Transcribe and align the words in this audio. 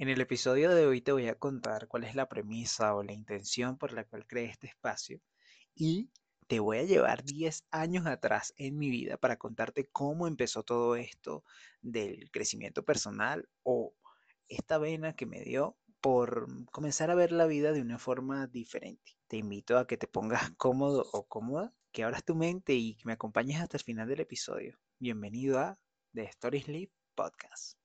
En 0.00 0.08
el 0.08 0.20
episodio 0.20 0.72
de 0.72 0.86
hoy 0.86 1.00
te 1.00 1.10
voy 1.10 1.26
a 1.26 1.34
contar 1.34 1.88
cuál 1.88 2.04
es 2.04 2.14
la 2.14 2.28
premisa 2.28 2.94
o 2.94 3.02
la 3.02 3.12
intención 3.12 3.76
por 3.76 3.92
la 3.92 4.04
cual 4.04 4.28
creé 4.28 4.44
este 4.44 4.68
espacio 4.68 5.20
y 5.74 6.08
te 6.46 6.60
voy 6.60 6.78
a 6.78 6.84
llevar 6.84 7.24
10 7.24 7.64
años 7.72 8.06
atrás 8.06 8.54
en 8.58 8.78
mi 8.78 8.90
vida 8.90 9.16
para 9.16 9.38
contarte 9.38 9.88
cómo 9.90 10.28
empezó 10.28 10.62
todo 10.62 10.94
esto 10.94 11.42
del 11.82 12.30
crecimiento 12.30 12.84
personal 12.84 13.48
o 13.64 13.92
esta 14.46 14.78
vena 14.78 15.16
que 15.16 15.26
me 15.26 15.42
dio 15.42 15.76
por 16.00 16.46
comenzar 16.70 17.10
a 17.10 17.16
ver 17.16 17.32
la 17.32 17.46
vida 17.46 17.72
de 17.72 17.82
una 17.82 17.98
forma 17.98 18.46
diferente. 18.46 19.18
Te 19.26 19.36
invito 19.36 19.78
a 19.78 19.88
que 19.88 19.96
te 19.96 20.06
pongas 20.06 20.52
cómodo 20.58 21.10
o 21.12 21.26
cómoda, 21.26 21.74
que 21.90 22.04
abras 22.04 22.24
tu 22.24 22.36
mente 22.36 22.72
y 22.74 22.94
que 22.94 23.04
me 23.04 23.14
acompañes 23.14 23.60
hasta 23.60 23.78
el 23.78 23.82
final 23.82 24.06
del 24.06 24.20
episodio. 24.20 24.78
Bienvenido 25.00 25.58
a 25.58 25.76
The 26.14 26.22
Story 26.22 26.60
Sleep 26.60 26.92
Podcast. 27.16 27.76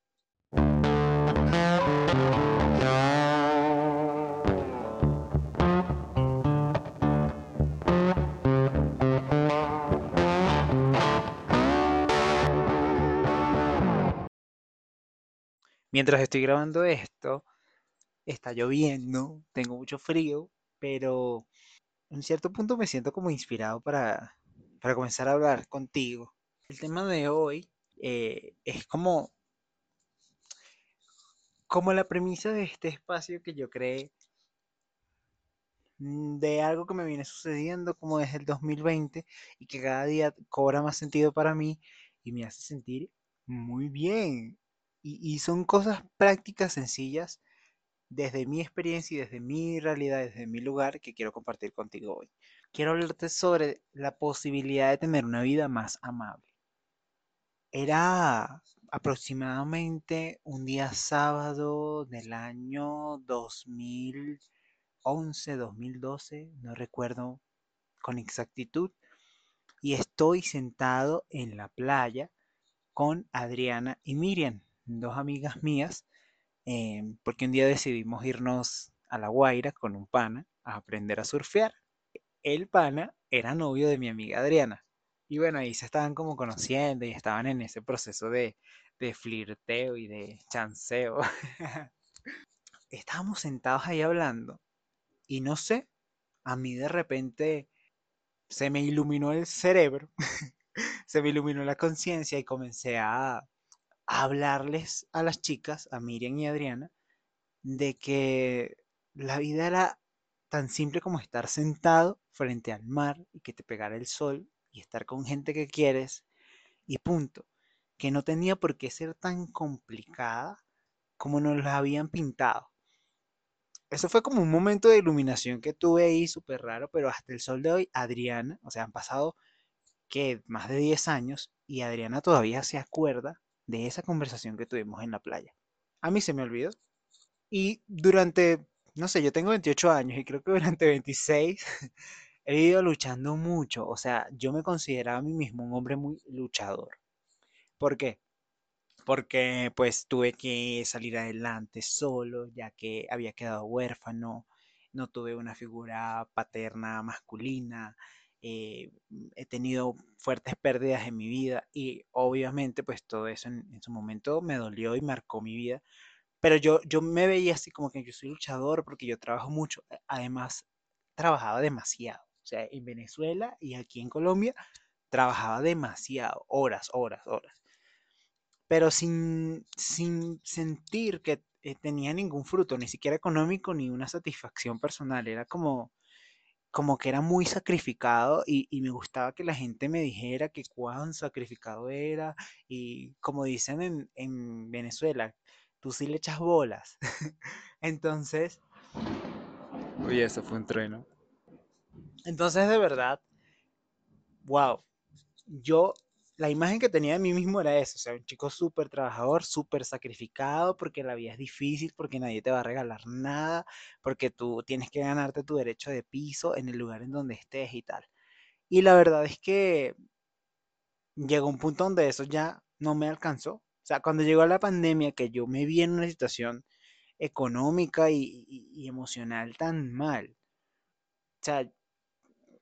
Mientras 15.93 16.21
estoy 16.21 16.41
grabando 16.41 16.83
esto, 16.85 17.45
está 18.25 18.51
lloviendo, 18.53 19.43
tengo 19.51 19.75
mucho 19.75 19.99
frío, 19.99 20.49
pero 20.79 21.45
en 22.09 22.23
cierto 22.23 22.51
punto 22.51 22.77
me 22.77 22.87
siento 22.87 23.11
como 23.11 23.29
inspirado 23.29 23.79
para, 23.79 24.35
para 24.81 24.95
comenzar 24.95 25.27
a 25.27 25.33
hablar 25.33 25.67
contigo. 25.67 26.33
El 26.67 26.79
tema 26.79 27.05
de 27.05 27.29
hoy 27.29 27.69
eh, 28.01 28.55
es 28.65 28.87
como, 28.87 29.32
como 31.73 31.91
la 31.91 32.07
premisa 32.07 32.51
de 32.53 32.61
este 32.65 32.87
espacio 32.89 33.41
que 33.41 33.55
yo 33.55 33.67
creé, 33.67 34.11
mm, 35.97 36.37
de 36.39 36.61
algo 36.61 36.85
que 36.85 36.93
me 36.93 37.03
viene 37.05 37.25
sucediendo 37.25 37.95
como 37.95 38.19
desde 38.19 38.37
el 38.37 38.45
2020 38.45 39.25
y 39.57 39.65
que 39.65 39.81
cada 39.81 40.05
día 40.05 40.35
cobra 40.49 40.83
más 40.83 40.97
sentido 40.97 41.31
para 41.33 41.55
mí 41.55 41.79
y 42.23 42.31
me 42.31 42.45
hace 42.45 42.61
sentir 42.61 43.09
muy 43.47 43.89
bien. 43.89 44.59
Y, 45.01 45.39
son 45.39 45.65
cosas 45.65 46.03
prácticas, 46.17 46.73
sencillas, 46.73 47.41
desde 48.09 48.45
mi 48.47 48.61
experiencia 48.61 49.15
y 49.17 49.21
desde 49.21 49.39
mi 49.41 49.79
realidad, 49.79 50.19
desde 50.19 50.47
mi 50.47 50.59
lugar, 50.61 51.01
que 51.01 51.13
quiero 51.15 51.33
compartir 51.33 51.73
contigo 51.73 52.17
hoy. 52.17 52.29
Quiero 52.73 52.91
hablarte 52.91 53.29
sobre 53.29 53.81
la 53.93 54.15
posibilidad 54.17 54.91
de 54.91 54.99
tener 54.99 55.25
una 55.25 55.41
vida 55.43 55.67
más 55.69 55.99
amable. 56.03 56.52
Era 57.75 58.61
aproximadamente 58.91 60.39
un 60.43 60.63
día 60.63 60.93
sábado 60.93 62.05
del 62.05 62.31
año 62.31 63.17
2011, 63.25 65.55
2012, 65.57 66.51
no 66.61 66.75
recuerdo 66.75 67.41
con 67.99 68.19
exactitud, 68.19 68.91
y 69.81 69.95
estoy 69.95 70.43
sentado 70.43 71.25
en 71.31 71.57
la 71.57 71.67
playa 71.67 72.29
con 72.93 73.27
Adriana 73.31 73.97
y 74.03 74.13
Miriam 74.15 74.61
dos 74.85 75.17
amigas 75.17 75.63
mías, 75.63 76.05
em, 76.65 77.17
porque 77.23 77.45
un 77.45 77.53
día 77.53 77.65
decidimos 77.67 78.23
irnos 78.23 78.93
a 79.09 79.17
La 79.17 79.29
Guaira 79.29 79.71
con 79.71 79.95
un 79.95 80.05
pana 80.05 80.45
a 80.63 80.75
aprender 80.75 81.19
a 81.19 81.25
surfear. 81.25 81.73
El 82.43 82.67
pana 82.67 83.15
era 83.31 83.55
novio 83.55 83.89
de 83.89 83.97
mi 83.97 84.09
amiga 84.09 84.41
Adriana. 84.41 84.82
Y 85.33 85.39
bueno, 85.39 85.57
ahí 85.57 85.73
se 85.73 85.85
estaban 85.85 86.13
como 86.13 86.35
conociendo 86.35 87.05
y 87.05 87.11
estaban 87.11 87.47
en 87.47 87.63
ese 87.63 87.81
proceso 87.81 88.29
de, 88.29 88.55
de 88.99 89.15
flirteo 89.15 89.97
y 89.97 90.05
de 90.05 90.37
chanceo. 90.47 91.21
Estábamos 92.91 93.39
sentados 93.39 93.87
ahí 93.87 94.03
hablando 94.03 94.61
y 95.25 95.41
no 95.41 95.55
sé, 95.55 95.87
a 96.43 96.55
mí 96.55 96.75
de 96.75 96.87
repente 96.87 97.67
se 98.47 98.69
me 98.69 98.83
iluminó 98.83 99.31
el 99.33 99.47
cerebro, 99.47 100.11
se 101.07 101.23
me 101.23 101.29
iluminó 101.29 101.65
la 101.65 101.77
conciencia 101.77 102.37
y 102.37 102.43
comencé 102.43 102.99
a, 102.99 103.41
hablarles 104.05 105.07
a 105.13 105.23
las 105.23 105.41
chicas, 105.41 105.89
a 105.91 105.99
Miriam 105.99 106.37
y 106.37 106.45
Adriana, 106.45 106.91
de 107.63 107.97
que 107.97 108.77
la 109.15 109.39
vida 109.39 109.65
era 109.65 109.99
tan 110.49 110.69
simple 110.69 111.01
como 111.01 111.19
estar 111.19 111.47
sentado 111.47 112.19
frente 112.29 112.71
al 112.71 112.83
mar 112.83 113.25
y 113.31 113.39
que 113.39 113.53
te 113.53 113.63
pegara 113.63 113.95
el 113.95 114.05
sol 114.05 114.47
y 114.73 114.81
estar 114.81 115.05
con 115.05 115.25
gente 115.25 115.53
que 115.53 115.67
quieres 115.67 116.25
y 116.85 116.97
punto. 116.97 117.45
Que 117.97 118.11
no 118.11 118.23
tenía 118.23 118.57
por 118.57 118.77
qué 118.77 118.91
ser 118.91 119.15
tan 119.15 119.47
complicada 119.47 120.59
como 121.17 121.39
nos 121.39 121.63
la 121.63 121.77
habían 121.77 122.09
pintado. 122.09 122.69
Eso 123.89 124.09
fue 124.09 124.21
como 124.23 124.41
un 124.41 124.51
momento 124.51 124.89
de 124.89 124.97
iluminación 124.97 125.61
que 125.61 125.71
tuve 125.73 126.05
ahí 126.05 126.27
súper 126.27 126.61
raro, 126.63 126.89
pero 126.91 127.07
hasta 127.09 127.31
el 127.31 127.39
sol 127.39 127.61
de 127.61 127.71
hoy, 127.71 127.89
Adriana, 127.93 128.59
o 128.63 128.71
sea, 128.71 128.83
han 128.83 128.91
pasado 128.91 129.35
que 130.09 130.41
más 130.47 130.69
de 130.69 130.77
10 130.77 131.07
años 131.07 131.51
y 131.67 131.81
Adriana 131.81 132.21
todavía 132.21 132.63
se 132.63 132.77
acuerda 132.77 133.41
de 133.67 133.87
esa 133.87 134.01
conversación 134.03 134.57
que 134.57 134.65
tuvimos 134.65 135.03
en 135.03 135.11
la 135.11 135.19
playa. 135.19 135.53
A 136.01 136.11
mí 136.11 136.21
se 136.21 136.33
me 136.33 136.43
olvidó. 136.43 136.71
Y 137.49 137.81
durante, 137.87 138.65
no 138.95 139.07
sé, 139.07 139.23
yo 139.23 139.31
tengo 139.31 139.51
28 139.51 139.91
años 139.91 140.19
y 140.19 140.25
creo 140.25 140.41
que 140.43 140.51
durante 140.51 140.87
26 140.87 141.65
he 142.45 142.59
ido 142.59 142.81
luchando 142.81 143.37
mucho. 143.37 143.87
O 143.87 143.97
sea, 143.97 144.27
yo 144.31 144.53
me 144.53 144.63
consideraba 144.63 145.19
a 145.19 145.21
mí 145.21 145.33
mismo 145.33 145.63
un 145.63 145.73
hombre 145.73 145.95
muy 145.95 146.21
luchador. 146.27 146.99
¿Por 147.77 147.97
qué? 147.97 148.19
Porque 149.05 149.71
pues 149.75 150.07
tuve 150.07 150.33
que 150.33 150.83
salir 150.85 151.17
adelante 151.17 151.81
solo, 151.81 152.47
ya 152.55 152.71
que 152.71 153.07
había 153.11 153.33
quedado 153.33 153.65
huérfano, 153.65 154.47
no 154.93 155.07
tuve 155.09 155.35
una 155.35 155.55
figura 155.55 156.29
paterna 156.33 157.03
masculina, 157.03 157.95
eh, 158.41 158.91
he 159.35 159.45
tenido 159.45 159.95
fuertes 160.17 160.55
pérdidas 160.61 161.07
en 161.07 161.17
mi 161.17 161.27
vida 161.29 161.67
y 161.73 162.03
obviamente 162.11 162.83
pues 162.83 163.03
todo 163.05 163.27
eso 163.27 163.49
en, 163.49 163.81
su 163.81 163.91
momento 163.91 164.41
me 164.41 164.57
dolió 164.57 164.95
y 164.95 165.01
marcó 165.01 165.41
mi 165.41 165.55
vida. 165.55 165.81
Pero 166.41 166.57
yo, 166.57 166.81
yo 166.83 167.01
me 167.01 167.27
veía 167.27 167.55
así 167.55 167.71
como 167.71 167.91
que 167.91 168.03
yo 168.03 168.13
soy 168.13 168.29
luchador 168.29 168.83
porque 168.85 169.07
yo 169.07 169.19
trabajo 169.19 169.49
mucho. 169.49 169.83
Además, 170.07 170.65
trabajaba 171.15 171.61
demasiado. 171.61 172.23
O 172.43 172.45
sea, 172.45 172.67
en 172.71 172.83
Venezuela 172.83 173.57
y 173.59 173.75
aquí 173.75 174.01
en 174.01 174.09
Colombia 174.09 174.53
trabajaba 175.09 175.61
demasiado, 175.61 176.43
horas, 176.47 176.89
horas, 176.93 177.21
horas. 177.25 177.61
Pero 178.67 178.91
sin, 178.91 179.65
sin 179.77 180.41
sentir 180.43 181.21
que 181.21 181.43
eh, 181.63 181.75
tenía 181.81 182.13
ningún 182.13 182.43
fruto, 182.45 182.77
ni 182.77 182.87
siquiera 182.87 183.15
económico, 183.15 183.73
ni 183.73 183.89
una 183.89 184.07
satisfacción 184.07 184.79
personal. 184.79 185.27
Era 185.27 185.45
como, 185.45 185.91
como 186.71 186.97
que 186.97 187.09
era 187.09 187.21
muy 187.21 187.45
sacrificado 187.45 188.43
y, 188.45 188.67
me 188.81 188.89
gustaba 188.89 189.33
que 189.33 189.45
la 189.45 189.55
gente 189.55 189.87
me 189.87 190.01
dijera 190.01 190.49
que 190.49 190.63
cuán 190.67 191.13
sacrificado 191.13 191.89
era 191.89 192.35
y 192.67 193.13
como 193.21 193.45
dicen 193.45 194.09
en, 194.15 194.71
Venezuela, 194.71 195.33
tú 195.79 195.91
sí 195.91 196.07
le 196.07 196.17
echas 196.17 196.39
bolas. 196.39 196.97
Entonces, 197.81 198.59
uy, 200.05 200.21
eso 200.21 200.43
fue 200.43 200.57
un 200.57 200.65
trueno. 200.65 201.05
Entonces, 202.25 202.67
de 202.67 202.77
verdad, 202.77 203.21
wow, 204.45 204.83
yo 205.47 205.93
la 206.37 206.49
imagen 206.49 206.79
que 206.79 206.89
tenía 206.89 207.13
de 207.13 207.19
mí 207.19 207.33
mismo 207.33 207.61
era 207.61 207.77
eso, 207.79 207.95
o 207.97 207.99
sea, 207.99 208.13
un 208.13 208.25
chico 208.25 208.49
súper 208.49 208.89
trabajador, 208.89 209.43
súper 209.45 209.85
sacrificado, 209.85 210.77
porque 210.77 211.03
la 211.03 211.15
vida 211.15 211.33
es 211.33 211.37
difícil, 211.39 211.93
porque 211.95 212.19
nadie 212.19 212.41
te 212.41 212.51
va 212.51 212.61
a 212.61 212.63
regalar 212.63 213.01
nada, 213.07 213.65
porque 214.03 214.31
tú 214.31 214.63
tienes 214.65 214.91
que 214.91 215.01
ganarte 215.01 215.43
tu 215.43 215.55
derecho 215.57 215.91
de 215.91 216.03
piso 216.03 216.57
en 216.57 216.69
el 216.69 216.77
lugar 216.77 217.03
en 217.03 217.11
donde 217.11 217.35
estés 217.35 217.73
y 217.73 217.83
tal. 217.83 218.05
Y 218.69 218.81
la 218.83 218.95
verdad 218.95 219.25
es 219.25 219.39
que 219.39 219.95
llegó 221.15 221.47
un 221.47 221.57
punto 221.57 221.85
donde 221.85 222.07
eso 222.07 222.23
ya 222.23 222.61
no 222.77 222.93
me 222.93 223.09
alcanzó. 223.09 223.53
O 223.55 223.63
sea, 223.85 223.99
cuando 223.99 224.21
llegó 224.23 224.45
la 224.45 224.59
pandemia, 224.59 225.11
que 225.11 225.29
yo 225.31 225.47
me 225.47 225.65
vi 225.65 225.81
en 225.81 225.91
una 225.93 226.07
situación 226.07 226.63
económica 227.19 228.11
y, 228.11 228.45
y 228.47 228.87
emocional 228.87 229.57
tan 229.57 229.93
mal. 229.93 230.35
O 231.41 231.45
sea, 231.45 231.69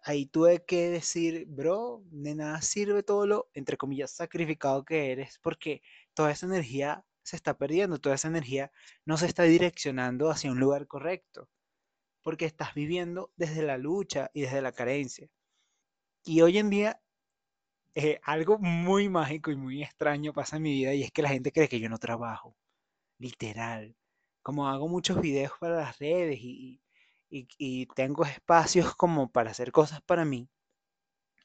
ahí 0.04 0.26
tuve 0.26 0.64
que 0.66 0.90
decir, 0.90 1.46
bro, 1.48 2.04
de 2.12 2.36
nada 2.36 2.62
sirve 2.62 3.04
todo 3.04 3.28
lo, 3.28 3.50
entre 3.54 3.78
comillas, 3.78 4.12
sacrificado 4.12 4.84
que 4.86 5.12
eres, 5.12 5.40
porque 5.42 5.82
toda 6.14 6.32
esa 6.32 6.46
energía 6.48 7.06
se 7.24 7.36
está 7.36 7.58
perdiendo, 7.58 8.00
toda 8.00 8.16
esa 8.16 8.28
energía 8.28 8.72
no 9.06 9.18
se 9.18 9.28
está 9.28 9.44
direccionando 9.44 10.30
hacia 10.30 10.52
un 10.52 10.60
lugar 10.60 10.88
correcto, 10.88 11.50
porque 12.24 12.46
estás 12.46 12.74
viviendo 12.74 13.32
desde 13.36 13.64
la 13.64 13.78
lucha 13.78 14.32
y 14.34 14.42
desde 14.42 14.62
la 14.62 14.72
carencia. 14.72 15.30
Y 16.24 16.42
hoy 16.42 16.58
en 16.58 16.70
día, 16.70 17.02
eh, 17.96 18.20
algo 18.24 18.58
muy 18.60 19.10
mágico 19.10 19.52
y 19.52 19.56
muy 19.56 19.84
extraño 19.84 20.34
pasa 20.34 20.58
en 20.58 20.64
mi 20.64 20.74
vida 20.74 20.94
y 20.94 21.04
es 21.04 21.12
que 21.12 21.22
la 21.22 21.30
gente 21.30 21.52
cree 21.52 21.70
que 21.70 21.80
yo 21.80 21.90
no 21.90 21.98
trabajo, 21.98 22.56
literal. 23.20 23.96
Como 24.44 24.68
hago 24.70 24.88
muchos 24.88 25.22
videos 25.22 25.54
para 25.60 25.78
las 25.78 26.00
redes 26.00 26.40
y, 26.42 26.82
y, 27.32 27.86
tengo 27.88 28.26
espacios 28.26 28.96
como 28.96 29.32
para 29.32 29.52
hacer 29.52 29.72
cosas 29.72 30.02
para 30.02 30.26
mí, 30.26 30.50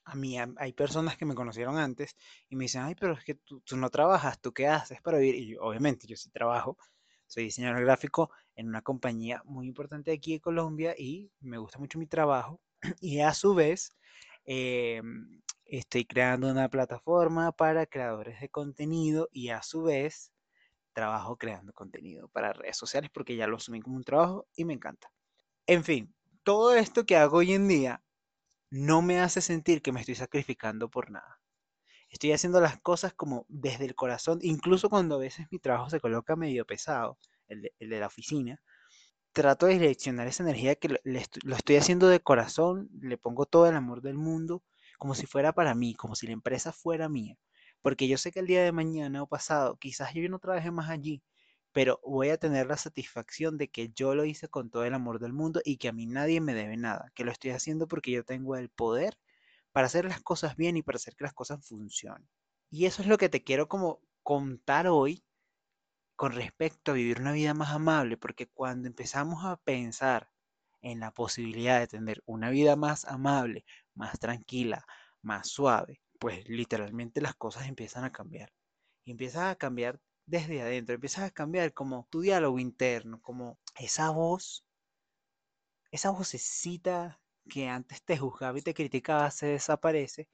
a 0.05 0.15
mí 0.15 0.37
hay 0.39 0.73
personas 0.73 1.17
que 1.17 1.25
me 1.25 1.35
conocieron 1.35 1.79
antes 1.79 2.17
y 2.49 2.57
me 2.57 2.65
dicen, 2.65 2.83
ay, 2.83 2.95
pero 2.95 3.15
es 3.15 3.25
que 3.25 3.35
tú, 3.35 3.63
no 3.77 3.91
trabajas, 3.91 4.41
¿tú 4.41 4.53
qué 4.53 4.69
haces 4.69 5.01
para 5.03 5.19
vivir? 5.19 5.37
Y 5.37 5.57
obviamente 5.57 6.07
yo 6.07 6.17
sí 6.17 6.31
trabajo, 6.31 6.79
Soy 7.29 7.45
diseñador 7.45 7.83
gráfico 7.83 8.31
en 8.55 8.69
una 8.69 8.83
compañía 8.83 9.43
muy 9.45 9.67
importante 9.67 10.13
aquí 10.13 10.35
de 10.35 10.41
Colombia 10.41 10.95
y 10.97 11.33
me 11.41 11.59
gusta 11.59 11.79
mucho 11.79 11.99
mi 11.99 12.07
trabajo. 12.07 12.61
Y 13.01 13.21
a 13.21 13.35
su 13.35 13.55
vez, 13.55 13.91
em, 14.45 15.43
estoy 15.65 16.05
creando 16.05 16.49
una 16.51 16.69
plataforma 16.69 17.51
para 17.53 17.87
creadores 17.87 18.41
de 18.41 18.49
contenido 18.49 19.29
y 19.33 19.49
a 19.49 19.63
su 19.63 19.83
vez 19.83 20.33
trabajo 20.93 21.37
creando 21.37 21.73
contenido 21.73 22.29
para 22.29 22.53
redes 22.53 22.77
sociales 22.77 23.11
porque 23.13 23.37
ya 23.37 23.47
lo 23.49 23.57
asumí 23.57 23.81
como 23.83 23.97
un 23.97 24.05
trabajo 24.05 24.47
y 24.55 24.65
me 24.65 24.75
encanta. 24.75 25.11
En 25.69 25.83
fin, 25.83 26.15
todo 26.45 26.75
esto 26.77 27.07
que 27.07 27.17
hago 27.17 27.39
hoy 27.39 27.53
en 27.53 27.67
día 27.67 28.01
no 28.71 29.03
me 29.03 29.19
hace 29.19 29.41
sentir 29.41 29.83
que 29.83 29.91
me 29.91 29.99
estoy 29.99 30.15
sacrificando 30.15 30.89
por 30.89 31.11
nada. 31.11 31.41
Estoy 32.09 32.31
haciendo 32.33 32.61
las 32.61 32.79
cosas 32.81 33.15
como 33.15 33.47
desde 33.49 33.85
el 33.85 33.97
corazón, 33.97 34.39
incluso 34.43 34.89
cuando 34.89 35.17
a 35.17 35.19
veces 35.19 35.49
mi 35.51 35.59
trabajo 35.59 35.91
se 35.91 35.99
coloca 35.99 36.37
medio 36.37 36.65
pesado, 36.65 37.19
el 37.49 37.63
de, 37.63 38.01
la 38.01 38.07
oficina, 38.07 38.61
trato 39.33 39.67
de 39.67 39.75
direccionar 39.75 40.29
esa 40.29 40.45
energía 40.45 40.77
que 40.77 40.89
lo 41.03 41.57
estoy 41.57 41.77
haciendo 41.77 42.07
de 42.07 42.21
corazón, 42.21 42.89
le 43.01 43.19
pongo 43.19 43.45
todo 43.45 43.67
el 43.67 43.75
amor 43.75 44.03
del 44.03 44.17
mundo, 44.17 44.63
como 44.99 45.17
si 45.17 45.27
fuera 45.27 45.53
para 45.53 45.75
mí, 45.75 45.95
como 45.97 46.15
si 46.15 46.29
la 46.29 46.33
empresa 46.33 46.73
fuera 46.73 47.09
mía. 47.09 47.37
Porque 47.83 48.07
yo 48.07 48.19
sé 48.19 48.31
que 48.31 48.41
el 48.41 48.47
día 48.47 48.63
de 48.63 48.73
mañana 48.73 49.23
o 49.23 49.27
pasado, 49.27 49.79
quizás 49.79 50.15
yo 50.15 50.29
no 50.29 50.39
trabaje 50.39 50.71
más 50.71 50.91
allí, 50.91 51.25
pero 51.77 52.01
voy 52.03 52.31
a 52.31 52.39
tener 52.39 52.69
la 52.69 52.79
satisfacción 52.79 53.59
de 53.59 53.69
que 53.69 53.91
yo 53.91 54.15
lo 54.15 54.25
hice 54.25 54.49
con 54.49 54.71
todo 54.71 54.87
el 54.87 54.95
amor 54.95 55.19
del 55.19 55.35
mundo 55.35 55.61
y 55.63 55.77
que 55.77 55.89
a 55.89 55.93
mí 55.93 56.07
nadie 56.07 56.41
me 56.41 56.55
debe 56.55 56.79
nada, 56.79 57.13
que 57.15 57.23
lo 57.23 57.31
estoy 57.31 57.51
haciendo 57.51 57.87
porque 57.87 58.11
yo 58.11 58.25
tengo 58.25 58.57
el 58.57 58.71
poder 58.71 59.19
para 59.73 59.85
hacer 59.85 60.07
las 60.07 60.23
cosas 60.23 60.57
bien 60.57 60.79
y 60.79 60.83
para 60.83 60.97
hacer 60.97 61.15
que 61.17 61.25
las 61.25 61.35
cosas 61.35 61.69
funcionen. 61.69 62.27
Y 62.71 62.87
eso 62.87 63.03
es 63.03 63.09
lo 63.09 63.19
que 63.19 63.29
te 63.29 63.45
quiero 63.45 63.69
como 63.69 64.01
contar 64.23 64.87
hoy 64.87 65.23
con 66.15 66.33
respecto 66.33 66.93
a 66.93 66.95
vivir 66.95 67.21
una 67.21 67.33
vida 67.33 67.53
más 67.53 67.69
amable, 67.75 68.17
porque 68.17 68.47
cuando 68.47 68.89
empezamos 68.89 69.45
a 69.45 69.59
pensar 69.59 70.31
en 70.81 71.01
la 71.01 71.11
posibilidad 71.11 71.79
de 71.79 71.89
tener 71.89 72.23
una 72.25 72.49
vida 72.49 72.77
más 72.77 73.05
amable, 73.05 73.67
más 73.93 74.19
tranquila, 74.19 74.87
más 75.21 75.51
suave, 75.51 76.01
pues 76.19 76.49
literalmente 76.49 77.21
las 77.21 77.35
cosas 77.35 77.69
empiezan 77.69 78.05
a 78.05 78.13
cambiar. 78.13 78.51
Y 79.05 79.11
empiezan 79.11 79.49
a 79.49 79.57
cambiar 79.57 80.01
desde 80.27 80.61
adentro, 80.63 80.95
empiezas 80.95 81.25
a 81.25 81.31
cambiar 81.31 81.73
como 81.73 82.07
tu 82.11 82.21
diálogo 82.21 82.59
interno, 82.59 83.21
como 83.23 83.59
esa 83.77 84.11
voz, 84.11 84.65
esa 85.91 86.11
vocecita 86.11 87.21
que 87.49 87.69
antes 87.69 88.03
te 88.05 88.17
juzgaba 88.19 88.59
y 88.59 88.63
te 88.63 88.75
criticaba 88.75 89.31
se 89.31 89.47
desaparece 89.47 90.29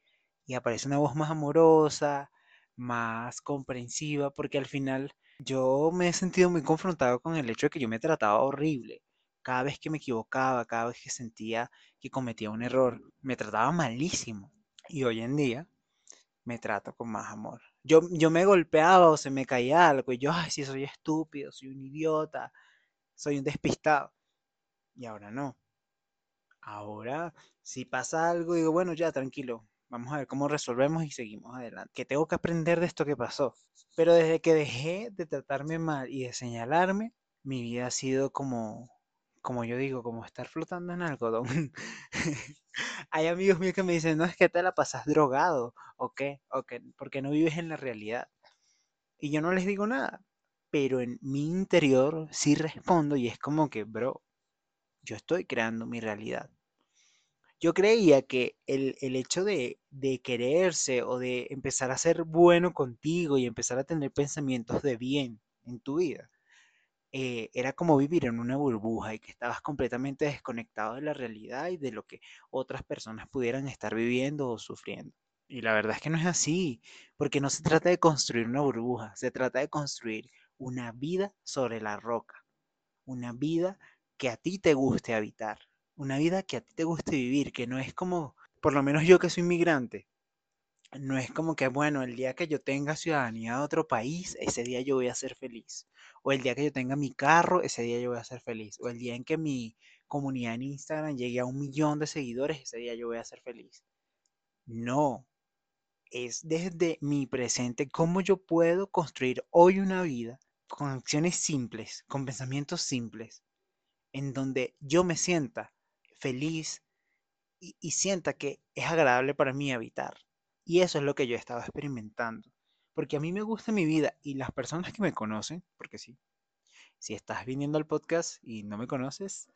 y 0.47 0.55
aparece 0.55 0.89
una 0.89 0.99
voz 0.99 1.15
más 1.15 1.31
amorosa, 1.31 2.31
más 2.77 3.41
comprensiva, 3.41 4.31
porque 4.31 4.59
al 4.59 4.67
final 4.67 5.12
yo 5.39 5.91
me 5.93 6.09
he 6.09 6.12
sentido 6.12 6.50
muy 6.50 6.62
confrontado 6.62 7.21
con 7.21 7.37
el 7.37 7.49
hecho 7.50 7.67
de 7.67 7.71
que 7.71 7.81
yo 7.81 7.89
me 7.89 7.99
trataba 8.00 8.43
horrible. 8.43 9.03
Cada 9.43 9.65
vez 9.65 9.79
que 9.79 9.91
me 9.91 9.99
equivocaba, 9.99 10.65
cada 10.67 10.87
vez 10.87 11.00
que 11.03 11.11
sentía 11.11 11.71
que 12.00 12.11
cometía 12.11 12.50
un 12.50 12.62
error, 12.62 13.00
me 13.21 13.37
trataba 13.37 13.73
malísimo. 13.73 14.53
Y 14.89 15.05
hoy 15.05 15.21
en 15.21 15.37
día 15.37 15.69
me 16.44 16.59
trato 16.59 16.94
con 16.94 17.11
más 17.11 17.31
amor. 17.33 17.62
Yo, 17.84 18.00
yo 18.11 18.31
me 18.31 18.44
golpeaba 18.44 19.11
o 19.11 19.17
se 19.17 19.31
me 19.31 19.46
caía 19.46 19.88
algo 19.88 20.12
y 20.12 20.19
yo, 20.19 20.32
ay, 20.32 20.50
soy 20.50 20.84
estúpido, 20.84 21.52
soy 21.52 21.69
un 21.69 21.81
idiota, 21.84 22.52
soy 23.14 23.38
un 23.38 23.44
despistado. 23.44 24.12
Y 24.96 25.06
ahora 25.06 25.31
no. 25.31 25.56
Ahora, 26.62 27.34
si 27.62 27.84
pasa 27.84 28.31
algo, 28.31 28.55
digo, 28.55 28.73
bueno, 28.73 28.94
ya, 28.94 29.12
tranquilo, 29.12 29.67
vamos 29.88 30.12
a 30.12 30.19
ver 30.19 30.26
cómo 30.26 30.49
resolvemos 30.49 31.05
y 31.05 31.11
seguimos 31.11 31.56
adelante. 31.56 31.93
Que 31.94 32.05
tengo 32.05 32.26
que 32.26 32.34
aprender 32.37 32.81
de 32.81 32.87
esto 32.87 33.05
que 33.05 33.17
pasó. 33.17 33.55
Pero 33.96 34.14
desde 34.14 34.40
que 34.40 34.55
dejé 34.55 35.11
de 35.12 35.26
tratarme 35.26 35.79
mal 35.79 36.08
y 36.11 36.25
de 36.25 36.32
señalarme, 36.32 37.12
mi 37.43 37.62
vida 37.62 37.87
ha 37.87 37.90
sido 37.90 38.32
como, 38.32 38.88
como 39.43 39.65
yo 39.65 39.77
digo, 39.77 40.03
como 40.03 40.25
estar 40.25 40.49
flotando 40.49 40.94
en 40.94 41.03
algodón. 41.03 41.73
Hay 43.11 43.27
amigos 43.27 43.59
míos 43.59 43.75
que 43.75 43.83
me 43.83 43.93
dicen, 43.93 44.17
no 44.19 44.25
es 44.25 44.37
que 44.37 44.49
te 44.49 44.62
la 44.62 44.73
pasas 44.73 45.05
drogado, 45.05 45.75
o 45.97 46.15
qué, 46.15 46.41
o 46.50 46.62
qué, 46.62 46.81
porque 46.97 47.23
no 47.23 47.31
vives 47.31 47.59
en 47.59 47.69
la 47.69 47.77
realidad. 47.77 48.29
Y 49.19 49.31
yo 49.33 49.41
no 49.43 49.53
les 49.53 49.67
digo 49.67 49.87
nada, 49.87 50.25
pero 50.71 51.00
en 51.00 51.19
mi 51.23 51.47
interior 51.49 52.29
sí 52.33 52.55
respondo 52.55 53.17
y 53.17 53.29
es 53.29 53.39
como 53.39 53.69
que, 53.69 53.85
bro, 53.85 54.23
yo 55.03 55.17
estoy 55.17 55.44
creando 55.44 55.87
mi 55.87 56.00
realidad. 56.00 56.50
Yo 57.61 57.75
creía 57.75 58.23
que 58.23 58.56
el, 58.67 58.97
hecho 59.00 59.44
de, 59.44 59.79
de, 59.91 60.21
quererse 60.21 61.03
o 61.03 61.19
de 61.19 61.47
empezar 61.50 61.93
a 61.93 61.99
ser 61.99 62.25
bueno 62.25 62.73
contigo 62.73 63.39
y 63.39 63.47
empezar 63.47 63.79
a 63.79 63.85
tener 63.85 64.11
pensamientos 64.12 64.83
de 64.83 64.97
bien 64.97 65.41
en 65.65 65.79
tu 65.79 65.99
vida, 65.99 66.29
eh, 67.12 67.50
era 67.53 67.73
como 67.75 67.97
vivir 67.99 68.25
en 68.25 68.41
una 68.41 68.56
burbuja 68.56 69.14
y 69.14 69.19
que 69.19 69.31
estabas 69.31 69.61
completamente 69.61 70.25
desconectado 70.25 70.94
de 70.94 71.03
la 71.03 71.12
realidad 71.14 71.69
y 71.69 71.76
de 71.76 71.93
lo 71.93 72.05
que 72.05 72.20
otras 72.50 72.82
personas 72.82 73.29
pudieran 73.29 73.69
estar 73.69 73.94
viviendo 73.94 74.49
o 74.49 74.59
sufriendo. 74.59 75.14
Y 75.47 75.61
la 75.61 75.75
verdad 75.75 75.97
es 75.97 76.03
que 76.03 76.11
no 76.11 76.17
es 76.19 76.26
así, 76.26 76.81
porque 77.19 77.41
no 77.41 77.50
se 77.50 77.62
trata 77.62 77.91
de 77.91 77.99
construir 77.99 78.47
una 78.47 78.62
burbuja, 78.62 79.14
se 79.17 79.31
trata 79.31 79.59
de 79.61 79.69
construir 79.69 80.31
una 80.56 80.93
vida 80.93 81.35
sobre 81.43 81.81
la 81.81 81.99
roca, 81.99 82.44
una 83.05 83.32
vida 83.32 83.79
que 84.17 84.31
a 84.31 84.37
ti 84.37 84.58
te 84.58 84.75
guste 84.75 85.15
habitar, 85.15 85.58
una 85.97 86.19
vida 86.19 86.43
que 86.43 86.56
a 86.56 86.61
ti 86.62 86.75
te 86.75 86.85
guste 86.85 87.12
vivir, 87.17 87.53
que 87.53 87.67
no 87.67 87.79
es 87.79 87.93
como, 87.93 88.37
por 88.61 88.73
lo 88.73 88.82
menos 88.82 89.05
yo 89.05 89.19
que 89.19 89.29
soy 89.29 89.43
inmigrante, 89.43 90.06
no 90.99 91.19
es 91.19 91.31
como 91.31 91.56
que, 91.56 91.69
bueno, 91.69 92.03
el 92.03 92.17
día 92.17 92.35
que 92.35 92.49
yo 92.49 92.61
tenga 92.61 92.97
ciudadanía 92.97 93.56
de 93.56 93.62
otro 93.62 93.89
país, 93.89 94.37
ese 94.41 94.62
día 94.65 94.81
yo 94.83 94.97
voy 94.97 95.09
a 95.09 95.15
ser 95.15 95.35
feliz. 95.37 95.89
O 96.23 96.33
el 96.33 96.43
día 96.43 96.55
que 96.55 96.65
yo 96.65 96.73
tenga 96.73 96.97
mi 96.97 97.12
carro, 97.12 97.62
ese 97.62 97.83
día 97.83 98.00
yo 98.00 98.11
voy 98.11 98.19
a 98.19 98.25
ser 98.25 98.41
feliz. 98.41 98.79
O 98.81 98.89
el 98.89 98.99
día 98.99 99.15
en 99.15 99.25
que 99.25 99.39
mi 99.39 99.77
comunidad 100.06 100.55
en 100.55 100.62
Instagram 100.62 101.17
llegue 101.17 101.41
a 101.41 101.47
un 101.47 101.59
millón 101.59 101.99
de 101.99 102.06
seguidores, 102.06 102.61
ese 102.62 102.79
día 102.79 102.94
yo 102.94 103.09
voy 103.09 103.19
a 103.19 103.25
ser 103.25 103.41
feliz. 103.41 103.83
No, 104.67 105.27
es 106.11 106.47
desde 106.47 106.99
mi 107.00 107.27
presente 107.27 107.89
cómo 107.89 108.21
yo 108.21 108.37
puedo 108.37 108.87
construir 108.89 109.44
hoy 109.50 109.81
una 109.81 110.03
vida 110.03 110.39
con 110.69 110.91
acciones 110.91 111.37
simples, 111.37 112.05
con 112.06 112.27
pensamientos 112.27 112.83
simples, 112.83 113.43
en 114.12 114.33
donde 114.33 114.75
yo 114.81 115.05
me 115.05 115.17
sienta 115.17 115.73
feliz 116.19 116.83
y, 117.59 117.93
sienta 117.93 118.33
que 118.35 118.61
es 118.75 118.87
agradable 118.87 119.35
para 119.35 119.53
mí 119.53 119.73
habitar. 119.73 120.15
Y 120.64 120.81
eso 120.81 120.99
es 120.99 121.05
lo 121.05 121.14
que 121.14 121.26
yo 121.26 121.37
estaba 121.37 121.61
experimentando. 121.61 122.49
Porque 122.94 123.17
a 123.17 123.20
mí 123.20 123.32
me 123.32 123.43
gusta 123.43 123.73
mi 123.73 123.85
vida 123.87 124.14
y 124.23 124.35
las 124.35 124.50
personas 124.53 124.93
que 124.93 125.03
me 125.03 125.12
conocen, 125.12 125.64
porque 125.76 125.99
sí, 125.99 126.19
si 126.99 127.14
estás 127.14 127.47
viniendo 127.47 127.79
al 127.79 127.87
podcast 127.87 128.38
y 128.43 128.62
no 128.62 128.79
me 128.79 128.87
conoces, 128.87 129.48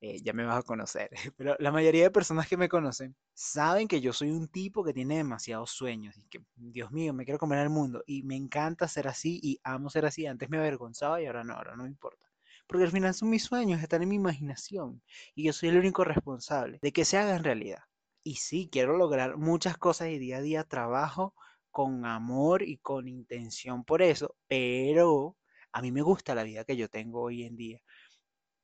eh, 0.00 0.20
ya 0.22 0.32
me 0.32 0.44
vas 0.44 0.58
a 0.58 0.62
conocer. 0.62 1.10
Pero 1.36 1.56
la 1.58 1.72
mayoría 1.72 2.04
de 2.04 2.10
personas 2.10 2.48
que 2.48 2.56
me 2.56 2.68
conocen 2.68 3.16
saben 3.32 3.88
que 3.88 4.00
yo 4.00 4.12
soy 4.12 4.30
un 4.30 4.48
tipo 4.48 4.84
que 4.84 4.92
tiene 4.92 5.16
demasiados 5.16 5.70
sueños 5.70 6.16
y 6.18 6.28
que, 6.28 6.44
Dios 6.56 6.90
mío, 6.92 7.12
me 7.12 7.24
quiero 7.24 7.38
comer 7.38 7.60
el 7.60 7.70
mundo 7.70 8.02
y 8.06 8.22
me 8.22 8.36
encanta 8.36 8.86
ser 8.88 9.08
así 9.08 9.40
y 9.42 9.58
amo 9.64 9.90
ser 9.90 10.06
así. 10.06 10.26
Antes 10.26 10.50
me 10.50 10.58
avergonzaba 10.58 11.20
y 11.22 11.26
ahora 11.26 11.42
no, 11.44 11.54
ahora 11.54 11.76
no 11.76 11.84
me 11.84 11.88
importa. 11.88 12.30
Porque 12.66 12.84
al 12.84 12.90
final 12.90 13.14
son 13.14 13.30
mis 13.30 13.44
sueños, 13.44 13.82
están 13.82 14.02
en 14.02 14.08
mi 14.10 14.16
imaginación 14.16 15.02
y 15.34 15.44
yo 15.44 15.52
soy 15.52 15.70
el 15.70 15.78
único 15.78 16.04
responsable 16.04 16.78
de 16.82 16.92
que 16.92 17.04
se 17.04 17.18
hagan 17.18 17.44
realidad. 17.44 17.84
Y 18.24 18.36
sí, 18.36 18.68
quiero 18.72 18.96
lograr 18.96 19.36
muchas 19.36 19.78
cosas 19.78 20.08
y 20.08 20.18
día 20.18 20.38
a 20.38 20.42
día 20.42 20.64
trabajo 20.64 21.34
con 21.70 22.04
amor 22.06 22.62
y 22.62 22.78
con 22.78 23.06
intención 23.08 23.84
por 23.84 24.02
eso, 24.02 24.36
pero 24.48 25.36
a 25.72 25.80
mí 25.82 25.92
me 25.92 26.02
gusta 26.02 26.34
la 26.34 26.42
vida 26.44 26.64
que 26.64 26.76
yo 26.76 26.88
tengo 26.88 27.22
hoy 27.22 27.44
en 27.44 27.56
día. 27.56 27.80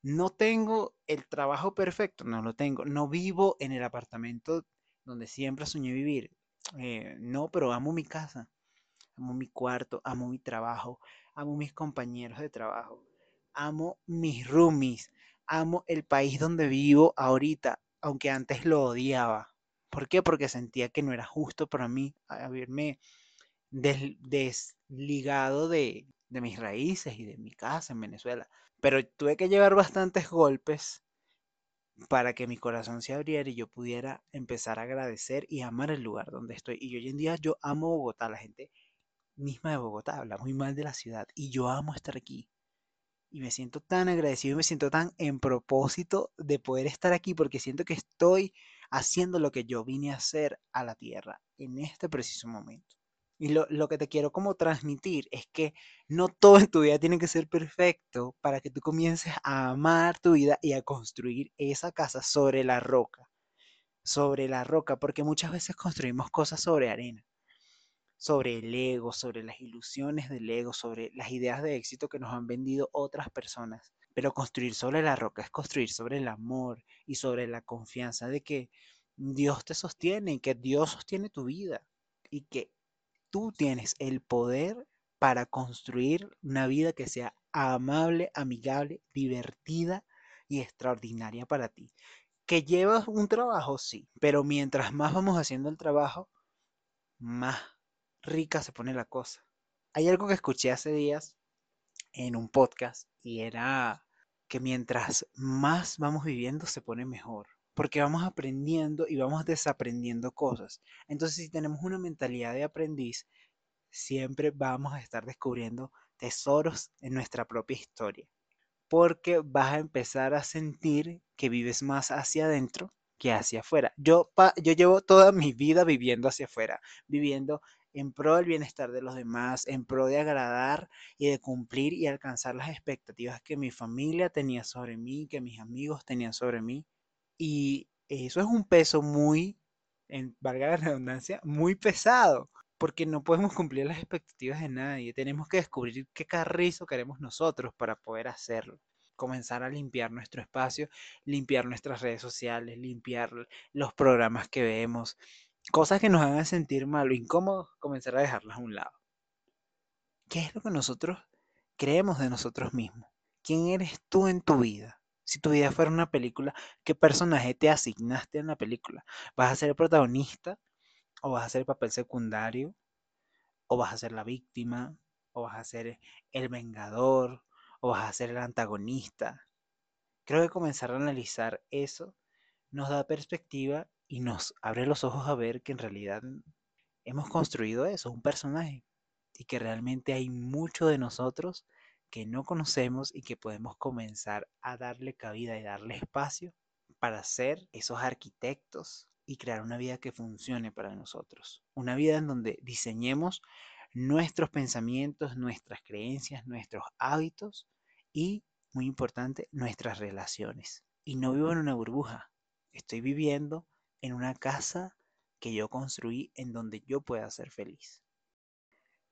No 0.02 0.30
tengo 0.30 0.94
el 1.06 1.26
trabajo 1.28 1.74
perfecto, 1.74 2.24
no 2.24 2.42
lo 2.42 2.54
tengo. 2.54 2.84
No 2.84 3.08
vivo 3.08 3.56
en 3.60 3.72
el 3.72 3.82
apartamento 3.84 4.64
donde 5.04 5.26
siempre 5.26 5.66
soñé 5.66 5.92
vivir. 5.92 6.30
Eh, 6.78 7.16
no, 7.20 7.50
pero 7.50 7.72
amo 7.72 7.92
mi 7.92 8.04
casa, 8.04 8.48
amo 9.16 9.34
mi 9.34 9.48
cuarto, 9.48 10.00
amo 10.04 10.28
mi 10.28 10.38
trabajo, 10.40 11.00
amo 11.34 11.56
mis 11.56 11.72
compañeros 11.72 12.40
de 12.40 12.50
trabajo 12.50 13.04
amo 13.54 13.98
mis 14.06 14.46
roomies, 14.48 15.10
amo 15.46 15.84
el 15.86 16.04
país 16.04 16.38
donde 16.40 16.68
vivo 16.68 17.14
ahorita, 17.16 17.80
aunque 18.00 18.30
antes 18.30 18.64
lo 18.64 18.82
odiaba. 18.84 19.49
¿Por 19.90 20.08
qué? 20.08 20.22
Porque 20.22 20.48
sentía 20.48 20.88
que 20.88 21.02
no 21.02 21.12
era 21.12 21.26
justo 21.26 21.66
para 21.66 21.88
mí 21.88 22.14
haberme 22.28 22.98
desligado 23.70 25.68
de, 25.68 26.06
de 26.28 26.40
mis 26.40 26.58
raíces 26.58 27.18
y 27.18 27.24
de 27.24 27.36
mi 27.36 27.50
casa 27.50 27.92
en 27.92 28.00
Venezuela. 28.00 28.48
Pero 28.80 29.06
tuve 29.06 29.36
que 29.36 29.48
llevar 29.48 29.74
bastantes 29.74 30.30
golpes 30.30 31.02
para 32.08 32.34
que 32.34 32.46
mi 32.46 32.56
corazón 32.56 33.02
se 33.02 33.12
abriera 33.14 33.48
y 33.50 33.54
yo 33.54 33.66
pudiera 33.66 34.22
empezar 34.32 34.78
a 34.78 34.82
agradecer 34.82 35.46
y 35.48 35.60
amar 35.62 35.90
el 35.90 36.02
lugar 36.02 36.30
donde 36.30 36.54
estoy. 36.54 36.78
Y 36.80 36.96
hoy 36.96 37.08
en 37.08 37.16
día 37.18 37.36
yo 37.36 37.58
amo 37.62 37.88
Bogotá, 37.88 38.28
la 38.28 38.38
gente 38.38 38.70
misma 39.36 39.72
de 39.72 39.76
Bogotá 39.78 40.18
habla 40.18 40.38
muy 40.38 40.52
mal 40.54 40.74
de 40.74 40.84
la 40.84 40.94
ciudad 40.94 41.26
y 41.34 41.50
yo 41.50 41.68
amo 41.68 41.94
estar 41.94 42.16
aquí. 42.16 42.48
Y 43.30 43.40
me 43.40 43.50
siento 43.50 43.80
tan 43.80 44.08
agradecido 44.08 44.54
y 44.54 44.56
me 44.56 44.62
siento 44.62 44.90
tan 44.90 45.12
en 45.18 45.40
propósito 45.40 46.32
de 46.36 46.58
poder 46.58 46.86
estar 46.86 47.12
aquí 47.12 47.34
porque 47.34 47.60
siento 47.60 47.84
que 47.84 47.94
estoy 47.94 48.52
haciendo 48.90 49.38
lo 49.38 49.52
que 49.52 49.64
yo 49.64 49.84
vine 49.84 50.12
a 50.12 50.16
hacer 50.16 50.58
a 50.72 50.84
la 50.84 50.94
tierra 50.94 51.40
en 51.58 51.78
este 51.78 52.08
preciso 52.08 52.48
momento. 52.48 52.96
Y 53.38 53.48
lo, 53.48 53.66
lo, 53.70 53.88
que 53.88 53.96
te 53.96 54.08
quiero 54.08 54.32
como 54.32 54.54
transmitir 54.54 55.26
es 55.30 55.46
que 55.52 55.72
no 56.08 56.28
todo 56.28 56.58
en 56.58 56.66
tu 56.66 56.82
vida 56.82 56.98
tiene 56.98 57.18
que 57.18 57.28
ser 57.28 57.48
perfecto 57.48 58.36
para 58.42 58.60
que 58.60 58.70
tú 58.70 58.80
comiences 58.80 59.32
a 59.42 59.70
amar 59.70 60.18
tu 60.18 60.32
vida 60.32 60.58
y 60.60 60.74
a 60.74 60.82
construir 60.82 61.50
esa 61.56 61.92
casa 61.92 62.22
sobre 62.22 62.64
la 62.64 62.80
roca. 62.80 63.30
Sobre 64.02 64.48
la 64.48 64.64
roca, 64.64 64.98
porque 64.98 65.22
muchas 65.22 65.52
veces 65.52 65.76
construimos 65.76 66.30
cosas 66.30 66.60
sobre 66.60 66.90
arena 66.90 67.24
sobre 68.20 68.58
el 68.58 68.74
ego, 68.74 69.14
sobre 69.14 69.42
las 69.42 69.58
ilusiones 69.62 70.28
del 70.28 70.48
ego, 70.50 70.74
sobre 70.74 71.10
las 71.14 71.30
ideas 71.30 71.62
de 71.62 71.76
éxito 71.76 72.06
que 72.10 72.18
nos 72.18 72.34
han 72.34 72.46
vendido 72.46 72.90
otras 72.92 73.30
personas. 73.30 73.94
Pero 74.14 74.34
construir 74.34 74.74
sobre 74.74 75.02
la 75.02 75.16
roca 75.16 75.42
es 75.42 75.50
construir 75.50 75.90
sobre 75.90 76.18
el 76.18 76.28
amor 76.28 76.84
y 77.06 77.16
sobre 77.16 77.46
la 77.46 77.62
confianza 77.62 78.28
de 78.28 78.42
que 78.42 78.70
Dios 79.16 79.64
te 79.64 79.74
sostiene 79.74 80.32
y 80.32 80.40
que 80.40 80.54
Dios 80.54 80.90
sostiene 80.90 81.28
tu 81.30 81.44
vida 81.44 81.82
y 82.30 82.42
que 82.42 82.70
tú 83.30 83.52
tienes 83.52 83.94
el 83.98 84.20
poder 84.20 84.86
para 85.18 85.46
construir 85.46 86.30
una 86.42 86.66
vida 86.66 86.92
que 86.92 87.06
sea 87.06 87.34
amable, 87.52 88.30
amigable, 88.34 89.02
divertida 89.12 90.04
y 90.48 90.60
extraordinaria 90.60 91.46
para 91.46 91.68
ti. 91.68 91.92
Que 92.46 92.62
llevas 92.62 93.06
un 93.06 93.28
trabajo, 93.28 93.78
sí, 93.78 94.08
pero 94.20 94.42
mientras 94.42 94.92
más 94.92 95.12
vamos 95.12 95.36
haciendo 95.36 95.68
el 95.68 95.76
trabajo, 95.76 96.28
más 97.18 97.60
rica 98.22 98.62
se 98.62 98.72
pone 98.72 98.94
la 98.94 99.04
cosa. 99.04 99.44
Hay 99.92 100.08
algo 100.08 100.26
que 100.26 100.34
escuché 100.34 100.70
hace 100.70 100.92
días 100.92 101.36
en 102.12 102.36
un 102.36 102.48
podcast 102.48 103.08
y 103.22 103.40
era 103.40 104.04
que 104.48 104.60
mientras 104.60 105.26
más 105.34 105.98
vamos 105.98 106.24
viviendo 106.24 106.66
se 106.66 106.82
pone 106.82 107.04
mejor, 107.04 107.46
porque 107.74 108.00
vamos 108.00 108.24
aprendiendo 108.24 109.06
y 109.08 109.16
vamos 109.16 109.44
desaprendiendo 109.44 110.32
cosas. 110.32 110.80
Entonces 111.06 111.36
si 111.36 111.50
tenemos 111.50 111.80
una 111.82 111.98
mentalidad 111.98 112.54
de 112.54 112.64
aprendiz, 112.64 113.26
siempre 113.90 114.50
vamos 114.50 114.92
a 114.92 115.00
estar 115.00 115.24
descubriendo 115.24 115.92
tesoros 116.16 116.90
en 117.00 117.14
nuestra 117.14 117.46
propia 117.46 117.78
historia, 117.78 118.26
porque 118.88 119.40
vas 119.44 119.74
a 119.74 119.78
empezar 119.78 120.34
a 120.34 120.42
sentir 120.42 121.22
que 121.36 121.48
vives 121.48 121.82
más 121.82 122.10
hacia 122.10 122.46
adentro 122.46 122.92
que 123.18 123.32
hacia 123.32 123.60
afuera. 123.60 123.92
Yo, 123.96 124.32
yo 124.62 124.72
llevo 124.72 125.02
toda 125.02 125.30
mi 125.30 125.52
vida 125.52 125.84
viviendo 125.84 126.28
hacia 126.28 126.46
afuera, 126.46 126.80
viviendo 127.06 127.60
en 127.92 128.12
pro 128.12 128.36
del 128.36 128.44
bienestar 128.46 128.92
de 128.92 129.02
los 129.02 129.14
demás, 129.14 129.66
en 129.66 129.84
pro 129.84 130.06
de 130.06 130.18
agradar 130.18 130.88
y 131.18 131.28
de 131.28 131.40
cumplir 131.40 131.92
y 131.92 132.06
alcanzar 132.06 132.54
las 132.54 132.68
expectativas 132.68 133.40
que 133.42 133.56
mi 133.56 133.70
familia 133.70 134.30
tenía 134.30 134.64
sobre 134.64 134.96
mí, 134.96 135.26
que 135.28 135.40
mis 135.40 135.58
amigos 135.60 136.04
tenían 136.04 136.32
sobre 136.32 136.62
mí. 136.62 136.86
Y 137.38 137.88
eso 138.08 138.40
es 138.40 138.46
un 138.46 138.64
peso 138.64 139.02
muy, 139.02 139.58
en 140.08 140.36
valga 140.40 140.68
la 140.68 140.76
redundancia, 140.76 141.40
muy 141.44 141.74
pesado, 141.74 142.50
porque 142.78 143.06
no 143.06 143.22
podemos 143.24 143.54
cumplir 143.54 143.86
las 143.86 143.98
expectativas 143.98 144.60
de 144.60 144.68
nadie. 144.68 145.14
Tenemos 145.14 145.48
que 145.48 145.58
descubrir 145.58 146.08
qué 146.14 146.26
carrizo 146.26 146.86
queremos 146.86 147.20
nosotros 147.20 147.72
para 147.76 147.96
poder 147.96 148.28
hacerlo 148.28 148.80
comenzar 149.20 149.62
a 149.62 149.68
limpiar 149.68 150.10
nuestro 150.10 150.40
espacio, 150.40 150.88
limpiar 151.26 151.66
nuestras 151.66 152.00
redes 152.00 152.22
sociales, 152.22 152.78
limpiar 152.78 153.30
los 153.74 153.92
programas 153.92 154.48
que 154.48 154.62
vemos, 154.62 155.18
cosas 155.70 156.00
que 156.00 156.08
nos 156.08 156.22
hagan 156.22 156.46
sentir 156.46 156.86
mal 156.86 157.10
o 157.10 157.14
incómodos, 157.14 157.68
comenzar 157.78 158.16
a 158.16 158.20
dejarlas 158.20 158.56
a 158.56 158.60
un 158.60 158.74
lado. 158.74 158.92
¿Qué 160.28 160.40
es 160.40 160.54
lo 160.54 160.62
que 160.62 160.70
nosotros 160.70 161.18
creemos 161.76 162.18
de 162.18 162.30
nosotros 162.30 162.72
mismos? 162.72 163.10
¿Quién 163.42 163.68
eres 163.68 164.00
tú 164.08 164.26
en 164.28 164.40
tu 164.42 164.58
vida? 164.58 165.00
Si 165.24 165.38
tu 165.38 165.50
vida 165.50 165.70
fuera 165.70 165.90
una 165.90 166.10
película, 166.10 166.54
¿qué 166.84 166.94
personaje 166.94 167.54
te 167.54 167.70
asignaste 167.70 168.38
en 168.38 168.48
la 168.48 168.56
película? 168.56 169.04
¿Vas 169.36 169.52
a 169.52 169.56
ser 169.56 169.68
el 169.70 169.76
protagonista? 169.76 170.58
¿O 171.22 171.30
vas 171.30 171.46
a 171.46 171.48
ser 171.48 171.60
el 171.60 171.66
papel 171.66 171.90
secundario? 171.90 172.74
¿O 173.66 173.76
vas 173.76 173.92
a 173.92 173.98
ser 173.98 174.12
la 174.12 174.24
víctima? 174.24 174.96
¿O 175.32 175.42
vas 175.42 175.56
a 175.56 175.64
ser 175.64 176.00
el 176.32 176.48
vengador? 176.48 177.44
¿O 177.80 177.90
vas 177.90 178.08
a 178.08 178.12
ser 178.12 178.30
el 178.30 178.38
antagonista? 178.38 179.46
Creo 180.24 180.42
que 180.42 180.48
comenzar 180.48 180.92
a 180.92 180.96
analizar 180.96 181.62
eso 181.70 182.14
nos 182.70 182.88
da 182.88 183.06
perspectiva 183.06 183.88
y 184.10 184.18
nos 184.18 184.52
abre 184.60 184.86
los 184.86 185.04
ojos 185.04 185.28
a 185.28 185.36
ver 185.36 185.62
que 185.62 185.70
en 185.70 185.78
realidad 185.78 186.20
hemos 187.04 187.28
construido 187.28 187.86
eso, 187.86 188.10
un 188.10 188.22
personaje, 188.22 188.84
y 189.38 189.44
que 189.44 189.60
realmente 189.60 190.12
hay 190.12 190.28
mucho 190.28 190.88
de 190.88 190.98
nosotros 190.98 191.64
que 192.10 192.26
no 192.26 192.42
conocemos 192.42 193.14
y 193.14 193.22
que 193.22 193.36
podemos 193.36 193.76
comenzar 193.76 194.48
a 194.62 194.76
darle 194.76 195.14
cabida 195.14 195.56
y 195.56 195.62
darle 195.62 195.94
espacio 195.94 196.52
para 196.98 197.22
ser 197.22 197.68
esos 197.70 198.00
arquitectos 198.00 199.06
y 199.26 199.36
crear 199.36 199.62
una 199.62 199.76
vida 199.76 199.98
que 199.98 200.10
funcione 200.10 200.72
para 200.72 200.96
nosotros. 200.96 201.62
Una 201.74 201.94
vida 201.94 202.16
en 202.16 202.26
donde 202.26 202.58
diseñemos 202.62 203.42
nuestros 203.94 204.50
pensamientos, 204.50 205.36
nuestras 205.36 205.82
creencias, 205.82 206.44
nuestros 206.48 206.82
hábitos 206.98 207.68
y, 208.12 208.42
muy 208.72 208.86
importante, 208.86 209.46
nuestras 209.52 209.98
relaciones. 209.98 210.82
Y 211.04 211.14
no 211.14 211.32
vivo 211.32 211.52
en 211.52 211.58
una 211.58 211.74
burbuja, 211.74 212.28
estoy 212.72 213.00
viviendo 213.02 213.68
en 214.02 214.12
una 214.12 214.34
casa 214.34 214.96
que 215.38 215.52
yo 215.52 215.68
construí 215.68 216.30
en 216.34 216.52
donde 216.52 216.80
yo 216.86 217.00
pueda 217.00 217.30
ser 217.30 217.50
feliz. 217.50 218.02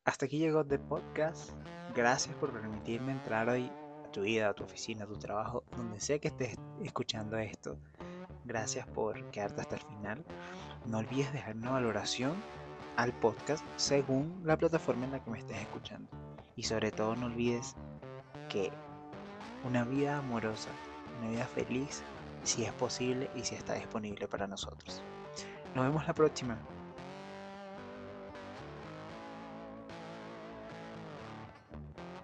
Hasta 0.04 0.26
aquí 0.26 0.38
llegó 0.38 0.64
The 0.64 0.78
Podcast. 0.78 1.50
Gracias 1.94 2.34
por 2.36 2.52
permitirme 2.52 3.12
entrar 3.12 3.48
hoy 3.48 3.70
a 4.06 4.10
tu 4.10 4.22
vida, 4.22 4.48
a 4.48 4.54
tu 4.54 4.64
oficina, 4.64 5.04
a 5.04 5.08
tu 5.08 5.18
trabajo, 5.18 5.64
donde 5.76 6.00
sea 6.00 6.18
que 6.18 6.28
estés 6.28 6.56
escuchando 6.82 7.36
esto. 7.38 7.78
Gracias 8.44 8.86
por 8.86 9.30
quedarte 9.30 9.60
hasta 9.60 9.76
el 9.76 9.82
final. 9.82 10.24
No 10.86 10.98
olvides 10.98 11.32
dejar 11.32 11.56
una 11.56 11.72
valoración 11.72 12.34
al 12.96 13.12
podcast 13.20 13.64
según 13.76 14.40
la 14.44 14.56
plataforma 14.56 15.04
en 15.04 15.12
la 15.12 15.22
que 15.22 15.30
me 15.30 15.38
estés 15.38 15.58
escuchando. 15.58 16.10
Y 16.56 16.62
sobre 16.62 16.90
todo 16.90 17.14
no 17.14 17.26
olvides 17.26 17.76
que 18.48 18.72
una 19.64 19.84
vida 19.84 20.18
amorosa, 20.18 20.70
una 21.20 21.30
vida 21.30 21.46
feliz 21.46 22.02
si 22.42 22.64
es 22.64 22.72
posible 22.72 23.30
y 23.34 23.44
si 23.44 23.54
está 23.54 23.74
disponible 23.74 24.28
para 24.28 24.46
nosotros. 24.46 25.02
Nos 25.74 25.84
vemos 25.86 26.06
la 26.06 26.14
próxima. 26.14 26.58